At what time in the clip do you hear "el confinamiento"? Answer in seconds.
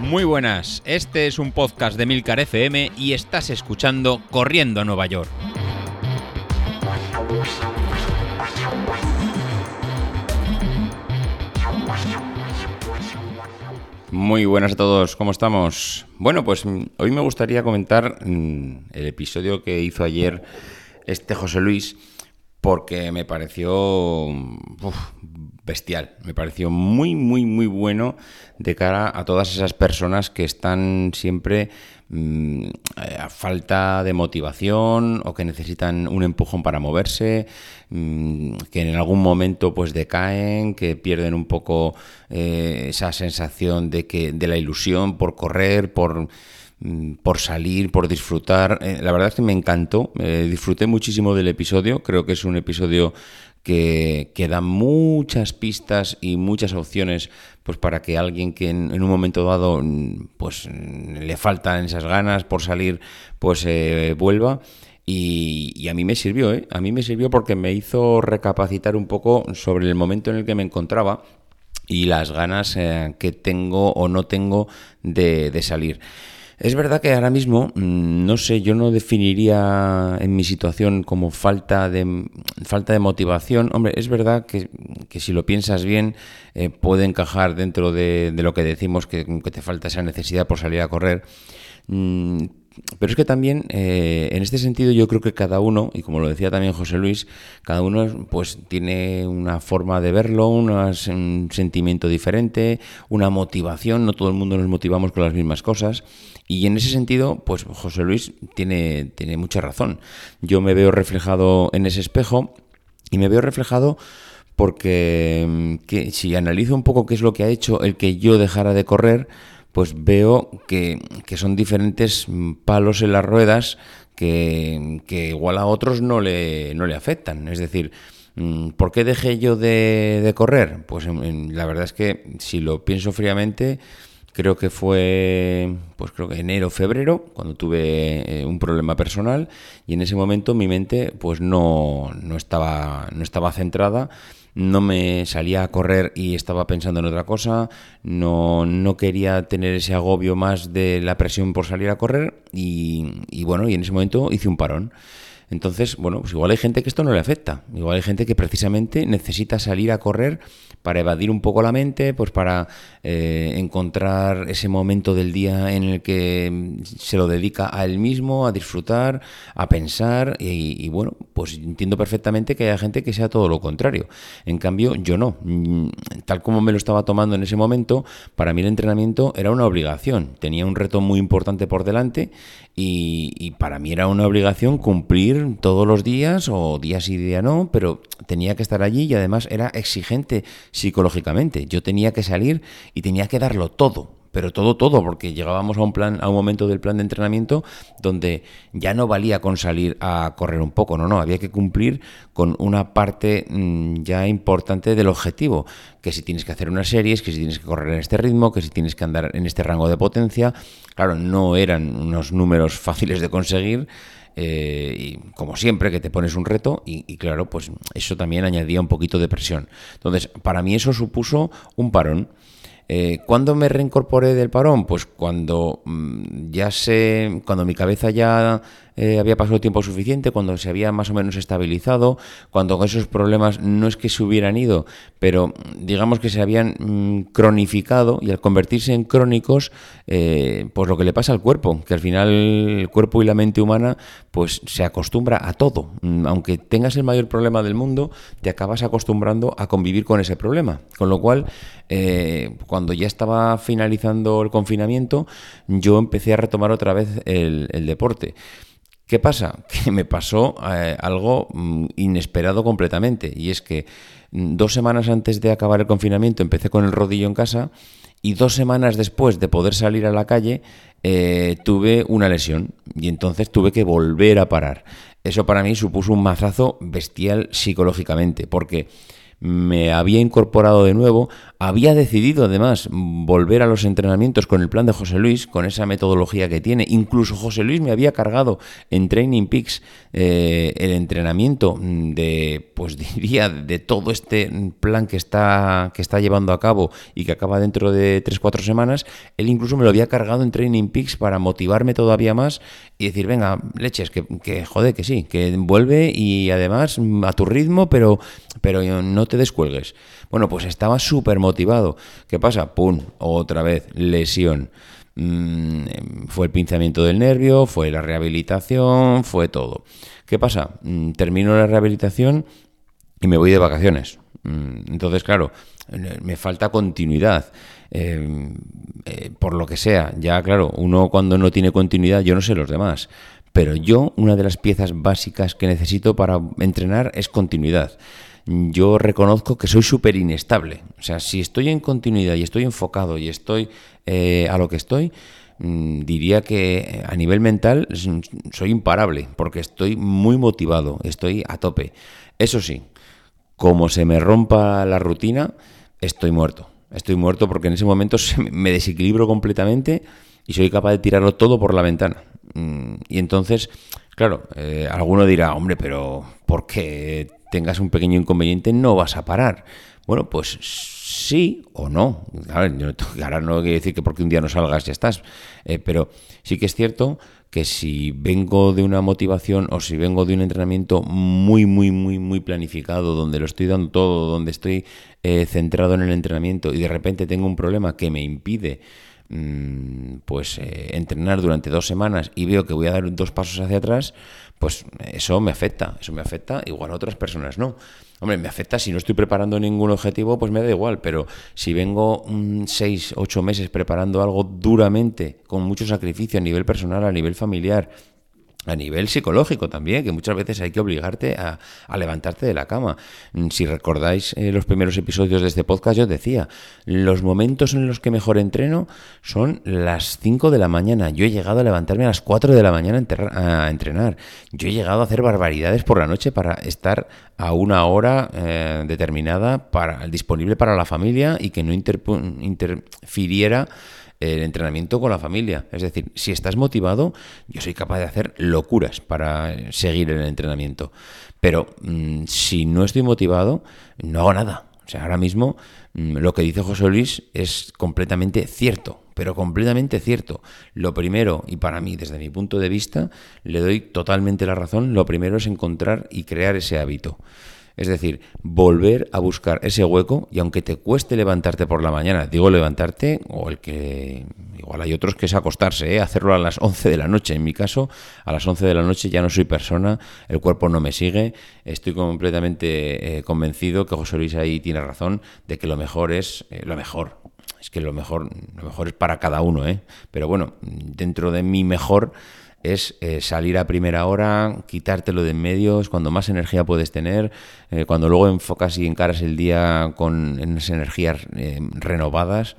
254.42-255.26, 265.80-266.42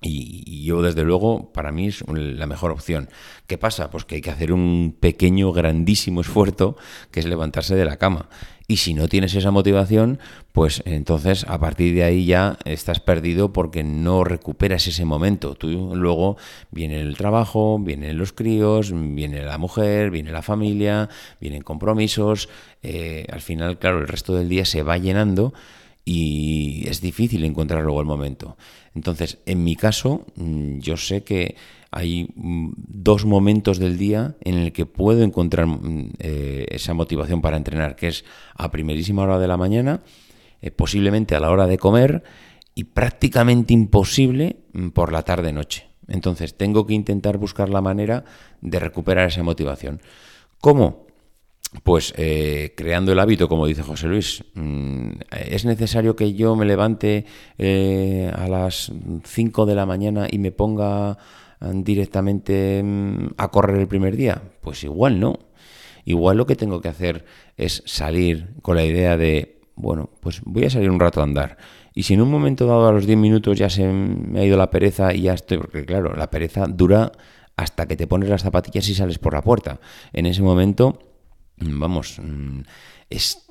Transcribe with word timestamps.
Y, 0.00 0.64
yo, 0.64 0.82
desde 0.82 1.02
luego, 1.02 1.52
para 1.52 1.72
mí 1.72 1.88
es 1.88 2.04
la 2.08 2.46
mejor 2.46 2.70
opción. 2.70 3.08
¿Qué 3.46 3.58
pasa? 3.58 3.90
Pues 3.90 4.04
que 4.04 4.16
hay 4.16 4.20
que 4.20 4.30
hacer 4.30 4.52
un 4.52 4.96
pequeño, 4.98 5.52
grandísimo 5.52 6.20
esfuerzo, 6.20 6.76
que 7.10 7.20
es 7.20 7.26
levantarse 7.26 7.74
de 7.74 7.84
la 7.84 7.96
cama. 7.96 8.28
Y 8.70 8.76
si 8.76 8.92
no 8.92 9.08
tienes 9.08 9.34
esa 9.34 9.50
motivación, 9.50 10.18
pues 10.52 10.82
entonces 10.84 11.46
a 11.48 11.58
partir 11.58 11.94
de 11.94 12.04
ahí 12.04 12.26
ya 12.26 12.58
estás 12.66 13.00
perdido 13.00 13.50
porque 13.50 13.82
no 13.82 14.24
recuperas 14.24 14.86
ese 14.86 15.06
momento. 15.06 15.54
Tú 15.54 15.68
luego 15.94 16.36
viene 16.70 17.00
el 17.00 17.16
trabajo, 17.16 17.78
vienen 17.78 18.18
los 18.18 18.34
críos, 18.34 18.92
viene 18.94 19.42
la 19.42 19.56
mujer, 19.56 20.10
viene 20.10 20.32
la 20.32 20.42
familia, 20.42 21.08
vienen 21.40 21.62
compromisos. 21.62 22.50
Eh, 22.82 23.24
al 23.32 23.40
final, 23.40 23.78
claro, 23.78 24.00
el 24.00 24.08
resto 24.08 24.34
del 24.34 24.50
día 24.50 24.66
se 24.66 24.82
va 24.82 24.98
llenando 24.98 25.54
y 26.10 26.88
es 26.88 27.02
difícil 27.02 27.44
encontrar 27.44 27.84
luego 27.84 28.00
el 28.00 28.06
momento. 28.06 28.56
Entonces, 28.94 29.40
en 29.44 29.62
mi 29.62 29.76
caso, 29.76 30.24
mm, 30.36 30.78
yo 30.78 30.96
sé 30.96 31.22
que 31.22 31.54
hay 31.90 32.30
mm, 32.34 32.70
dos 32.76 33.26
momentos 33.26 33.78
del 33.78 33.98
día 33.98 34.34
en 34.40 34.54
el 34.54 34.72
que 34.72 34.86
puedo 34.86 35.22
encontrar 35.22 35.66
mm, 35.66 36.12
eh, 36.18 36.66
esa 36.70 36.94
motivación 36.94 37.42
para 37.42 37.58
entrenar, 37.58 37.94
que 37.94 38.08
es 38.08 38.24
a 38.54 38.70
primerísima 38.70 39.24
hora 39.24 39.38
de 39.38 39.48
la 39.48 39.58
mañana, 39.58 40.00
eh, 40.62 40.70
posiblemente 40.70 41.36
a 41.36 41.40
la 41.40 41.50
hora 41.50 41.66
de 41.66 41.76
comer 41.76 42.22
y 42.74 42.84
prácticamente 42.84 43.74
imposible 43.74 44.60
por 44.94 45.12
la 45.12 45.24
tarde-noche. 45.24 45.88
Entonces 46.06 46.56
tengo 46.56 46.86
que 46.86 46.94
intentar 46.94 47.36
buscar 47.36 47.68
la 47.68 47.82
manera 47.82 48.24
de 48.62 48.78
recuperar 48.78 49.28
esa 49.28 49.42
motivación. 49.42 50.00
¿Cómo? 50.62 51.07
Pues 51.82 52.14
eh, 52.16 52.72
creando 52.76 53.12
el 53.12 53.18
hábito, 53.18 53.48
como 53.48 53.66
dice 53.66 53.82
José 53.82 54.06
Luis, 54.08 54.42
es 55.30 55.64
necesario 55.66 56.16
que 56.16 56.32
yo 56.32 56.56
me 56.56 56.64
levante 56.64 57.26
a 57.58 58.48
las 58.48 58.90
5 59.24 59.66
de 59.66 59.74
la 59.74 59.84
mañana 59.84 60.28
y 60.30 60.38
me 60.38 60.50
ponga 60.50 61.18
directamente 61.60 62.82
mm, 62.82 63.34
a 63.36 63.48
correr 63.48 63.78
el 63.78 63.88
primer 63.88 64.16
día? 64.16 64.42
Pues 64.60 64.84
igual 64.84 65.20
no. 65.20 65.38
Igual 66.04 66.38
lo 66.38 66.46
que 66.46 66.56
tengo 66.56 66.80
que 66.80 66.88
hacer 66.88 67.24
es 67.56 67.82
salir 67.84 68.54
con 68.62 68.76
la 68.76 68.84
idea 68.84 69.16
de, 69.16 69.60
bueno, 69.74 70.08
pues 70.20 70.40
voy 70.44 70.64
a 70.64 70.70
salir 70.70 70.90
un 70.90 71.00
rato 71.00 71.20
a 71.20 71.24
andar. 71.24 71.58
Y 71.94 72.04
si 72.04 72.14
en 72.14 72.22
un 72.22 72.30
momento 72.30 72.66
dado 72.66 72.88
a 72.88 72.92
los 72.92 73.06
10 73.06 73.18
minutos 73.18 73.58
ya 73.58 73.68
se 73.68 73.86
me 73.86 74.40
ha 74.40 74.44
ido 74.44 74.56
la 74.56 74.70
pereza 74.70 75.12
y 75.12 75.22
ya 75.22 75.34
estoy, 75.34 75.58
porque 75.58 75.84
claro, 75.84 76.14
la 76.16 76.30
pereza 76.30 76.66
dura 76.66 77.12
hasta 77.56 77.86
que 77.86 77.96
te 77.96 78.06
pones 78.06 78.28
las 78.28 78.42
zapatillas 78.42 78.88
y 78.88 78.94
sales 78.94 79.18
por 79.18 79.34
la 79.34 79.42
puerta. 79.42 79.80
En 80.12 80.26
ese 80.26 80.42
momento, 80.42 80.98
mm, 80.98 81.07
vamos, 81.60 82.18
mm, 82.18 82.60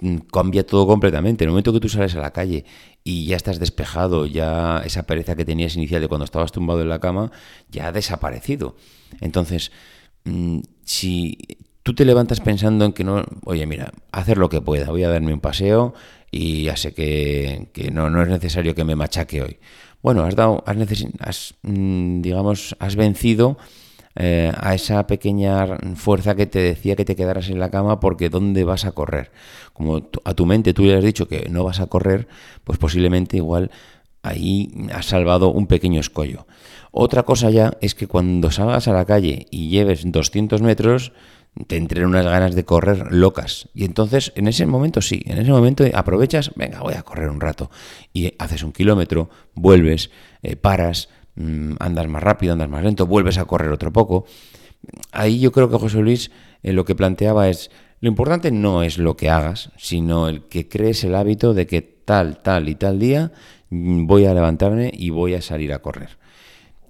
mm, 0.01 0.17
cambia 0.31 0.65
todo 0.65 0.87
completamente. 0.87 1.43
En 1.43 1.49
el 1.49 1.51
momento 1.51 1.73
que 1.73 1.79
tú 1.79 1.89
sales 1.89 2.15
a 2.15 2.19
la 2.19 2.31
calle 2.31 2.65
y 3.03 3.25
ya 3.25 3.35
estás 3.35 3.59
despejado, 3.59 4.25
ya 4.25 4.81
esa 4.85 5.03
pereza 5.03 5.35
que 5.35 5.45
tenías 5.45 5.75
inicial 5.75 6.01
de 6.01 6.07
cuando 6.07 6.25
estabas 6.25 6.51
tumbado 6.51 6.81
en 6.81 6.89
la 6.89 6.99
cama, 6.99 7.31
ya 7.69 7.87
ha 7.87 7.91
desaparecido. 7.91 8.75
Entonces, 9.21 9.71
mm, 10.25 10.59
si 10.83 11.37
tú 11.83 11.93
te 11.93 12.05
levantas 12.05 12.41
pensando 12.41 12.85
en 12.85 12.93
que 12.93 13.03
no, 13.03 13.23
oye, 13.45 13.65
mira, 13.65 13.93
hacer 14.11 14.37
lo 14.37 14.49
que 14.49 14.61
pueda, 14.61 14.87
voy 14.87 15.03
a 15.03 15.09
darme 15.09 15.33
un 15.33 15.39
paseo 15.39 15.93
y 16.31 16.63
ya 16.63 16.75
sé 16.75 16.93
que, 16.93 17.69
no, 17.93 18.09
no, 18.09 18.21
es 18.21 18.27
necesario 18.27 18.75
que 18.75 18.83
me 18.83 18.95
machaque 18.95 19.41
hoy. 19.41 19.57
Bueno, 20.01 20.23
has 20.23 20.35
dado, 20.35 20.63
has, 20.67 20.77
has 21.19 21.55
digamos, 21.63 22.75
has 22.79 22.95
vencido 22.95 23.57
eh, 24.19 24.51
a 24.57 24.73
esa 24.73 25.05
pequeña 25.05 25.77
fuerza 25.95 26.35
que 26.35 26.47
te 26.47 26.59
decía 26.59 26.95
que 26.95 27.05
te 27.05 27.15
quedaras 27.15 27.49
en 27.49 27.59
la 27.59 27.69
cama 27.69 27.99
porque 27.99 28.29
¿dónde 28.29 28.63
vas 28.63 28.85
a 28.85 28.91
correr? 28.91 29.31
Como 29.73 30.09
a 30.23 30.33
tu 30.33 30.47
mente 30.47 30.73
tú 30.73 30.83
le 30.83 30.95
has 30.95 31.03
dicho 31.03 31.27
que 31.27 31.47
no 31.49 31.63
vas 31.63 31.79
a 31.79 31.85
correr, 31.85 32.27
pues 32.63 32.79
posiblemente 32.79 33.37
igual 33.37 33.69
ahí 34.23 34.71
has 34.91 35.05
salvado 35.05 35.51
un 35.51 35.67
pequeño 35.67 35.99
escollo. 35.99 36.47
Otra 36.91 37.23
cosa 37.23 37.51
ya 37.51 37.77
es 37.79 37.93
que 37.93 38.07
cuando 38.07 38.49
salgas 38.49 38.87
a 38.87 38.93
la 38.93 39.05
calle 39.05 39.45
y 39.51 39.69
lleves 39.69 40.01
200 40.03 40.63
metros, 40.63 41.11
te 41.67 41.77
entren 41.77 42.05
unas 42.05 42.25
ganas 42.25 42.55
de 42.55 42.65
correr 42.65 43.11
locas. 43.11 43.69
Y 43.73 43.85
entonces, 43.85 44.31
en 44.35 44.47
ese 44.47 44.65
momento 44.65 45.01
sí, 45.01 45.21
en 45.25 45.37
ese 45.37 45.51
momento 45.51 45.83
aprovechas, 45.93 46.51
venga, 46.55 46.81
voy 46.81 46.95
a 46.95 47.03
correr 47.03 47.29
un 47.29 47.41
rato. 47.41 47.69
Y 48.13 48.33
haces 48.39 48.63
un 48.63 48.71
kilómetro, 48.71 49.29
vuelves, 49.53 50.11
eh, 50.43 50.55
paras, 50.55 51.09
andas 51.79 52.07
más 52.07 52.23
rápido, 52.23 52.53
andas 52.53 52.69
más 52.69 52.83
lento, 52.83 53.05
vuelves 53.07 53.37
a 53.37 53.45
correr 53.45 53.71
otro 53.71 53.91
poco. 53.91 54.25
Ahí 55.11 55.39
yo 55.39 55.51
creo 55.51 55.69
que 55.69 55.77
José 55.77 55.99
Luis 55.99 56.31
eh, 56.63 56.73
lo 56.73 56.85
que 56.85 56.95
planteaba 56.95 57.49
es, 57.49 57.71
lo 58.01 58.09
importante 58.09 58.51
no 58.51 58.83
es 58.83 58.97
lo 58.97 59.17
que 59.17 59.29
hagas, 59.29 59.71
sino 59.77 60.27
el 60.27 60.43
que 60.43 60.67
crees 60.67 61.03
el 61.03 61.15
hábito 61.15 61.53
de 61.53 61.67
que 61.67 61.81
tal, 61.81 62.41
tal 62.41 62.69
y 62.69 62.75
tal 62.75 62.99
día 62.99 63.31
mm, 63.69 64.05
voy 64.05 64.25
a 64.25 64.33
levantarme 64.33 64.91
y 64.93 65.09
voy 65.09 65.33
a 65.33 65.41
salir 65.41 65.73
a 65.73 65.79
correr. 65.79 66.17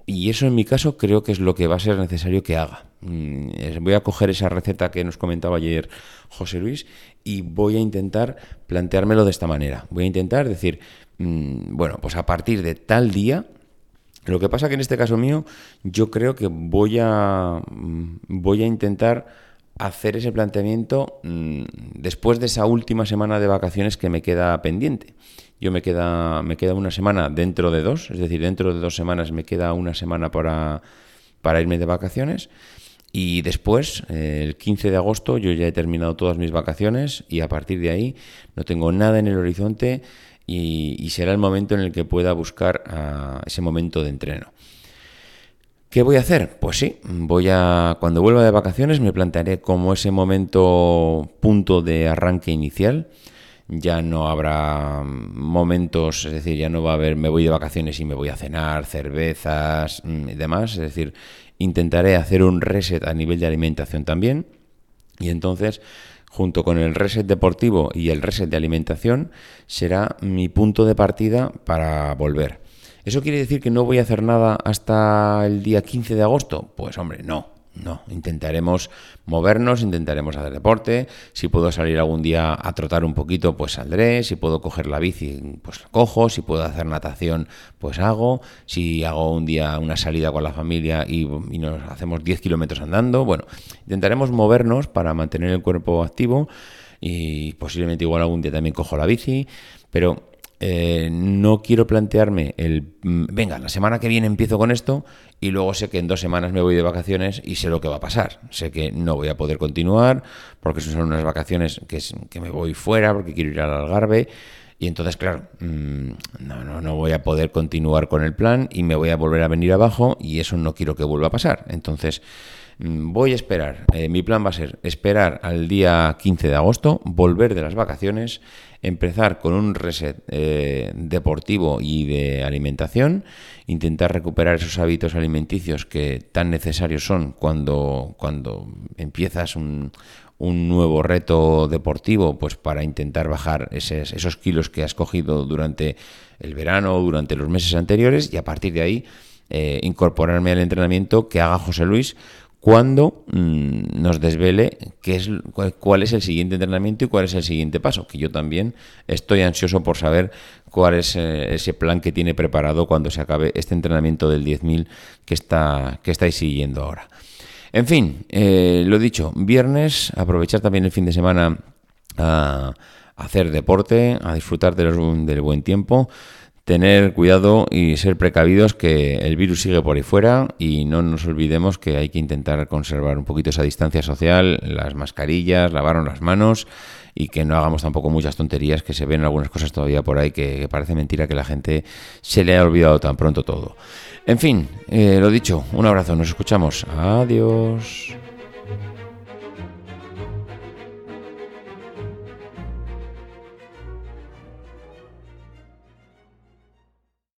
Y 0.06 0.30
eso 0.30 0.48
en 0.48 0.56
mi 0.56 0.64
caso 0.64 0.98
creo 0.98 1.22
que 1.22 1.34
es 1.34 1.40
lo 1.40 1.54
que 1.54 1.68
va 1.68 1.76
a 1.76 1.80
ser 1.80 1.98
necesario 1.98 2.44
que 2.44 2.56
haga. 2.56 2.86
Mm, 3.02 3.50
voy 3.82 3.94
a 3.94 4.02
coger 4.02 4.30
esa 4.30 4.50
receta 4.50 4.90
que 4.90 5.04
nos 5.04 5.18
comentaba 5.18 5.58
ayer 5.58 5.90
José 6.30 6.60
Luis 6.60 6.86
y 7.24 7.42
voy 7.42 7.76
a 7.76 7.80
intentar 7.80 8.38
planteármelo 8.68 9.26
de 9.26 9.32
esta 9.32 9.48
manera. 9.48 9.86
Voy 9.90 10.06
a 10.06 10.08
intentar 10.08 10.48
decir, 10.48 10.80
bueno, 11.20 11.98
pues 12.02 12.16
a 12.16 12.26
partir 12.26 12.62
de 12.62 12.76
tal 12.76 13.12
día 13.12 13.46
lo 14.32 14.40
que 14.40 14.50
pasa 14.50 14.68
que 14.68 14.76
en 14.76 14.82
este 14.82 14.98
caso 14.98 15.18
mío, 15.18 15.46
yo 15.84 16.12
creo 16.12 16.36
que 16.36 16.48
voy 16.48 17.00
a, 17.00 17.62
mm, 17.70 18.20
voy 18.28 18.64
a 18.64 18.66
intentar 18.66 19.28
hacer 19.80 20.18
ese 20.18 20.32
planteamiento 20.32 21.20
mm, 21.24 21.64
después 21.94 22.40
de 22.40 22.48
esa 22.48 22.66
última 22.66 23.06
semana 23.06 23.40
de 23.40 23.48
vacaciones 23.48 23.98
que 23.98 24.10
me 24.10 24.22
queda 24.22 24.62
pendiente. 24.62 25.16
Yo 25.60 25.72
me 25.72 25.82
queda, 25.82 26.44
me 26.44 26.58
queda 26.58 26.74
una 26.74 26.92
semana 26.92 27.30
dentro 27.30 27.72
de 27.72 27.82
dos, 27.82 28.12
es 28.12 28.20
decir, 28.20 28.42
dentro 28.42 28.74
de 28.74 28.80
dos 28.80 28.96
semanas 28.96 29.32
me 29.32 29.44
queda 29.44 29.74
una 29.74 29.94
semana 29.94 30.30
para, 30.30 30.82
para 31.42 31.62
irme 31.62 31.78
de 31.78 31.86
vacaciones. 31.86 32.50
Y 33.12 33.42
después, 33.42 34.04
eh, 34.10 34.44
el 34.44 34.58
15 34.58 34.92
de 34.92 34.98
agosto, 34.98 35.38
yo 35.38 35.52
ya 35.54 35.66
he 35.68 35.72
terminado 35.72 36.16
todas 36.16 36.38
mis 36.38 36.52
vacaciones 36.52 37.24
y 37.30 37.40
a 37.40 37.48
partir 37.48 37.80
de 37.80 37.90
ahí 37.90 38.16
no 38.56 38.64
tengo 38.64 38.92
nada 38.92 39.18
en 39.18 39.28
el 39.28 39.38
horizonte 39.38 40.04
y, 40.48 41.10
será 41.10 41.34
el 41.34 41.38
momento 41.38 41.76
en 41.76 41.82
el 41.82 41.92
que 41.92 42.06
pueda 42.06 42.32
buscar 42.32 42.84
ah, 42.88 43.42
ese 43.46 43.62
momento 43.62 44.04
de 44.04 44.10
entreno. 44.10 44.48
¿Qué 45.90 46.02
voy 46.02 46.16
a 46.16 46.20
hacer? 46.20 46.58
Pues 46.60 46.78
sí, 46.78 46.98
voy 47.04 47.48
a 47.50 47.98
cuando 48.00 48.22
vuelva 48.22 48.44
de 48.44 48.52
vacaciones 48.52 49.00
me 49.00 49.14
plantearé 49.14 49.62
como 49.62 49.94
ese 49.94 50.12
momento 50.12 51.30
punto 51.40 51.82
de 51.82 52.08
arranque 52.08 52.52
inicial. 52.52 53.08
Ya 53.70 54.02
no 54.02 54.30
habrá 54.30 55.04
momentos, 55.04 56.26
es 56.26 56.32
decir, 56.32 56.58
ya 56.58 56.70
no 56.70 56.84
va 56.84 56.92
a 56.92 56.96
haber 56.96 57.18
me 57.18 57.28
voy 57.30 57.44
de 57.44 57.50
vacaciones 57.50 58.00
y 58.00 58.06
me 58.06 58.16
voy 58.16 58.30
a 58.30 58.38
cenar, 58.38 58.86
cervezas 58.86 60.02
mm, 60.06 60.30
y 60.30 60.36
demás, 60.36 60.74
es 60.74 60.80
decir, 60.80 61.14
intentaré 61.58 62.16
hacer 62.16 62.44
un 62.44 62.62
reset 62.62 63.06
a 63.06 63.14
nivel 63.14 63.40
de 63.40 63.48
alimentación 63.48 64.06
también 64.06 64.46
y 65.20 65.30
entonces 65.30 65.82
junto 66.30 66.64
con 66.64 66.78
el 66.78 66.96
reset 66.96 67.26
deportivo 67.26 67.90
y 67.94 68.10
el 68.10 68.22
reset 68.22 68.50
de 68.50 68.58
alimentación, 68.58 69.32
será 69.66 70.18
mi 70.22 70.50
punto 70.50 70.86
de 70.86 70.96
partida 70.96 71.52
para 71.66 72.14
volver. 72.16 72.60
¿Eso 73.06 73.22
quiere 73.22 73.38
decir 73.38 73.62
que 73.62 73.72
no 73.72 73.86
voy 73.86 74.00
a 74.00 74.02
hacer 74.02 74.22
nada 74.22 74.58
hasta 74.64 75.46
el 75.46 75.64
día 75.64 75.82
15 75.82 76.16
de 76.16 76.24
agosto? 76.24 76.74
Pues 76.76 76.98
hombre, 76.98 77.24
no. 77.24 77.57
No, 77.84 78.02
intentaremos 78.10 78.90
movernos, 79.26 79.82
intentaremos 79.82 80.36
hacer 80.36 80.54
deporte. 80.54 81.08
Si 81.34 81.48
puedo 81.48 81.72
salir 81.72 81.98
algún 82.00 82.22
día 82.22 82.58
a 82.60 82.74
trotar 82.74 83.04
un 83.04 83.14
poquito, 83.14 83.56
pues 83.56 83.74
saldré. 83.74 84.24
Si 84.24 84.36
puedo 84.36 84.62
coger 84.62 84.88
la 84.88 85.00
bici, 85.00 85.60
pues 85.62 85.82
la 85.82 85.88
cojo. 85.90 86.30
Si 86.30 86.42
puedo 86.42 86.64
hacer 86.64 86.86
natación, 86.86 87.48
pues 87.78 88.00
hago. 88.00 88.42
Si 88.66 89.04
hago 89.04 89.34
un 89.34 89.46
día 89.46 89.78
una 89.80 89.98
salida 89.98 90.32
con 90.32 90.44
la 90.44 90.54
familia 90.54 91.06
y, 91.08 91.26
nos 91.26 91.82
hacemos 91.90 92.24
10 92.24 92.42
kilómetros 92.42 92.82
andando, 92.82 93.26
bueno, 93.26 93.46
intentaremos 93.82 94.32
movernos 94.32 94.88
para 94.88 95.14
mantener 95.14 95.52
el 95.52 95.62
cuerpo 95.62 96.04
activo 96.04 96.48
y 97.00 97.54
posiblemente 97.54 98.04
igual 98.04 98.22
algún 98.22 98.42
día 98.42 98.52
también 98.52 98.74
cojo 98.74 98.98
la 98.98 99.06
bici. 99.06 99.48
Pero 99.90 100.30
eh, 100.60 101.10
no 101.12 101.62
quiero 101.62 101.86
plantearme 101.86 102.56
el, 102.58 102.94
mm, 103.04 103.26
venga, 103.32 103.60
la 103.60 103.70
semana 103.70 104.00
que 104.00 104.08
viene 104.08 104.26
empiezo 104.26 104.58
con 104.58 104.72
esto 104.72 105.06
y 105.40 105.52
luego 105.52 105.74
sé 105.74 105.90
que 105.90 106.00
en 106.00 106.08
dos 106.08 106.20
semanas 106.20 106.52
me 106.52 106.62
voy 106.62 106.76
de 106.76 106.82
vacaciones 106.82 107.42
y 107.46 107.56
sé 107.56 107.70
lo 107.70 107.80
que 107.80 107.88
va 107.88 107.98
a 107.98 108.00
pasar. 108.00 108.40
Sé 108.50 108.72
que 108.72 108.92
no 108.92 109.16
voy 109.16 109.28
a 109.28 109.38
poder 109.38 109.58
continuar 109.58 110.24
porque 110.60 110.82
son 110.82 111.02
unas 111.02 111.24
vacaciones 111.24 111.82
que, 111.88 112.02
que 112.30 112.42
me 112.42 112.50
voy 112.50 112.74
fuera 112.74 113.14
porque 113.14 113.34
quiero 113.34 113.52
ir 113.52 113.62
al 113.62 113.72
Algarve. 113.72 114.28
Y 114.80 114.88
entonces, 114.88 115.18
claro, 115.18 115.44
mm, 115.60 116.10
no, 116.40 116.64
no, 116.64 116.82
no 116.82 116.96
voy 116.96 117.12
a 117.12 117.24
poder 117.24 117.52
continuar 117.52 118.08
con 118.08 118.24
el 118.24 118.36
plan 118.36 118.68
y 118.72 118.84
me 118.84 118.96
voy 118.96 119.10
a 119.10 119.16
volver 119.16 119.42
a 119.44 119.48
venir 119.48 119.74
abajo 119.74 120.18
y 120.20 120.40
eso 120.40 120.58
no 120.58 120.74
quiero 120.74 120.96
que 120.96 121.04
vuelva 121.04 121.28
a 121.28 121.32
pasar. 121.32 121.66
Entonces, 121.70 122.22
voy 122.80 123.32
a 123.32 123.36
esperar. 123.36 123.86
Eh, 123.94 124.10
mi 124.10 124.24
plan 124.24 124.46
va 124.46 124.50
a 124.50 124.54
ser 124.54 124.80
esperar 124.84 125.40
al 125.44 125.68
día 125.68 126.16
15 126.20 126.48
de 126.48 126.56
agosto, 126.56 127.02
volver 127.04 127.56
de 127.56 127.62
las 127.62 127.76
vacaciones, 127.76 128.42
empezar 128.82 129.40
con 129.40 129.54
un 129.54 129.74
reset 129.76 130.24
eh, 130.28 130.92
deportivo 130.96 131.80
y 131.82 132.06
de 132.06 132.44
alimentación, 132.44 133.24
intentar 133.66 134.14
recuperar 134.14 134.56
esos 134.56 134.78
hábitos 134.78 135.16
alimenticios 135.16 135.86
que 135.86 136.20
tan 136.32 136.52
necesarios 136.52 137.06
son 137.06 137.32
cuando, 137.32 138.16
cuando 138.18 138.68
empiezas 138.98 139.56
un, 139.56 139.92
un 140.38 140.70
nuevo 140.70 141.02
reto 141.02 141.68
deportivo, 141.68 142.38
pues 142.38 142.56
para 142.56 142.84
intentar 142.84 143.28
bajar 143.28 143.70
esos, 143.72 144.14
esos 144.14 144.38
kilos 144.38 144.70
que 144.70 144.84
has 144.84 144.94
cogido 144.94 145.46
durante 145.46 145.96
el 146.40 146.54
verano 146.54 147.00
durante 147.00 147.36
los 147.36 147.50
meses 147.50 147.74
anteriores 147.74 148.32
y 148.32 148.38
a 148.38 148.44
partir 148.44 148.74
de 148.74 148.82
ahí 148.82 149.06
eh, 149.50 149.80
incorporarme 149.84 150.52
al 150.52 150.60
entrenamiento 150.60 151.30
que 151.30 151.42
haga 151.42 151.58
José 151.58 151.86
Luis 151.86 152.16
cuando 152.60 153.24
mm, 153.28 154.02
nos 154.02 154.20
desvele 154.20 154.78
qué 155.02 155.16
es, 155.16 155.30
cuál 155.80 156.04
es 156.04 156.14
el 156.14 156.22
siguiente 156.22 156.56
entrenamiento 156.56 157.06
y 157.06 157.08
cuál 157.08 157.26
es 157.26 157.34
el 157.34 157.44
siguiente 157.44 157.80
paso, 157.80 158.08
que 158.08 158.18
yo 158.18 158.32
también 158.32 158.74
estoy 159.08 159.42
ansioso 159.42 159.84
por 159.84 159.98
saber 159.98 160.32
cuál 160.70 160.96
es 160.96 161.16
eh, 161.16 161.54
ese 161.54 161.74
plan 161.74 162.02
que 162.02 162.12
tiene 162.12 162.34
preparado 162.34 162.88
cuando 162.88 163.10
se 163.12 163.22
acabe 163.22 163.52
este 163.56 163.74
entrenamiento 163.74 164.30
del 164.30 164.44
10.000 164.44 164.88
que, 165.26 165.34
está, 165.34 166.00
que 166.04 166.12
estáis 166.12 166.36
siguiendo 166.36 166.84
ahora. 166.84 167.08
En 167.74 167.86
fin, 167.86 168.26
eh, 168.30 168.84
lo 168.88 168.98
dicho, 168.98 169.32
viernes, 169.36 170.12
aprovechar 170.16 170.62
también 170.62 170.86
el 170.86 170.92
fin 170.92 171.06
de 171.06 171.14
semana 171.14 171.60
a 172.18 172.74
hacer 173.16 173.52
deporte, 173.52 174.18
a 174.22 174.34
disfrutar 174.34 174.76
del 174.76 175.42
buen 175.42 175.64
tiempo 175.64 176.10
tener 176.68 177.14
cuidado 177.14 177.66
y 177.72 177.96
ser 177.96 178.18
precavidos 178.18 178.74
que 178.74 179.16
el 179.20 179.38
virus 179.38 179.62
sigue 179.62 179.82
por 179.82 179.96
ahí 179.96 180.04
fuera 180.04 180.50
y 180.60 180.84
no 180.84 181.02
nos 181.02 181.26
olvidemos 181.26 181.78
que 181.78 181.96
hay 181.96 182.10
que 182.10 182.20
intentar 182.20 182.68
conservar 182.68 183.18
un 183.18 183.24
poquito 183.24 183.52
esa 183.52 183.64
distancia 183.64 184.02
social, 184.02 184.60
las 184.64 184.94
mascarillas, 184.94 185.72
lavarnos 185.72 186.04
las 186.04 186.20
manos 186.20 186.68
y 187.16 187.30
que 187.30 187.46
no 187.46 187.56
hagamos 187.56 187.84
tampoco 187.84 188.10
muchas 188.10 188.36
tonterías 188.36 188.84
que 188.84 188.94
se 188.94 189.06
ven 189.06 189.24
algunas 189.24 189.50
cosas 189.50 189.72
todavía 189.72 190.04
por 190.04 190.18
ahí 190.18 190.32
que, 190.32 190.68
parece 190.70 190.94
mentira 190.94 191.26
que 191.26 191.36
la 191.36 191.46
gente 191.46 191.86
se 192.20 192.44
le 192.44 192.58
ha 192.58 192.64
olvidado 192.64 193.00
tan 193.00 193.16
pronto 193.16 193.44
todo. 193.44 193.78
En 194.26 194.38
fin, 194.38 194.68
eh, 194.90 195.20
lo 195.22 195.30
dicho, 195.30 195.64
un 195.72 195.86
abrazo, 195.86 196.18
nos 196.18 196.28
escuchamos. 196.28 196.86
Adiós. 196.98 198.14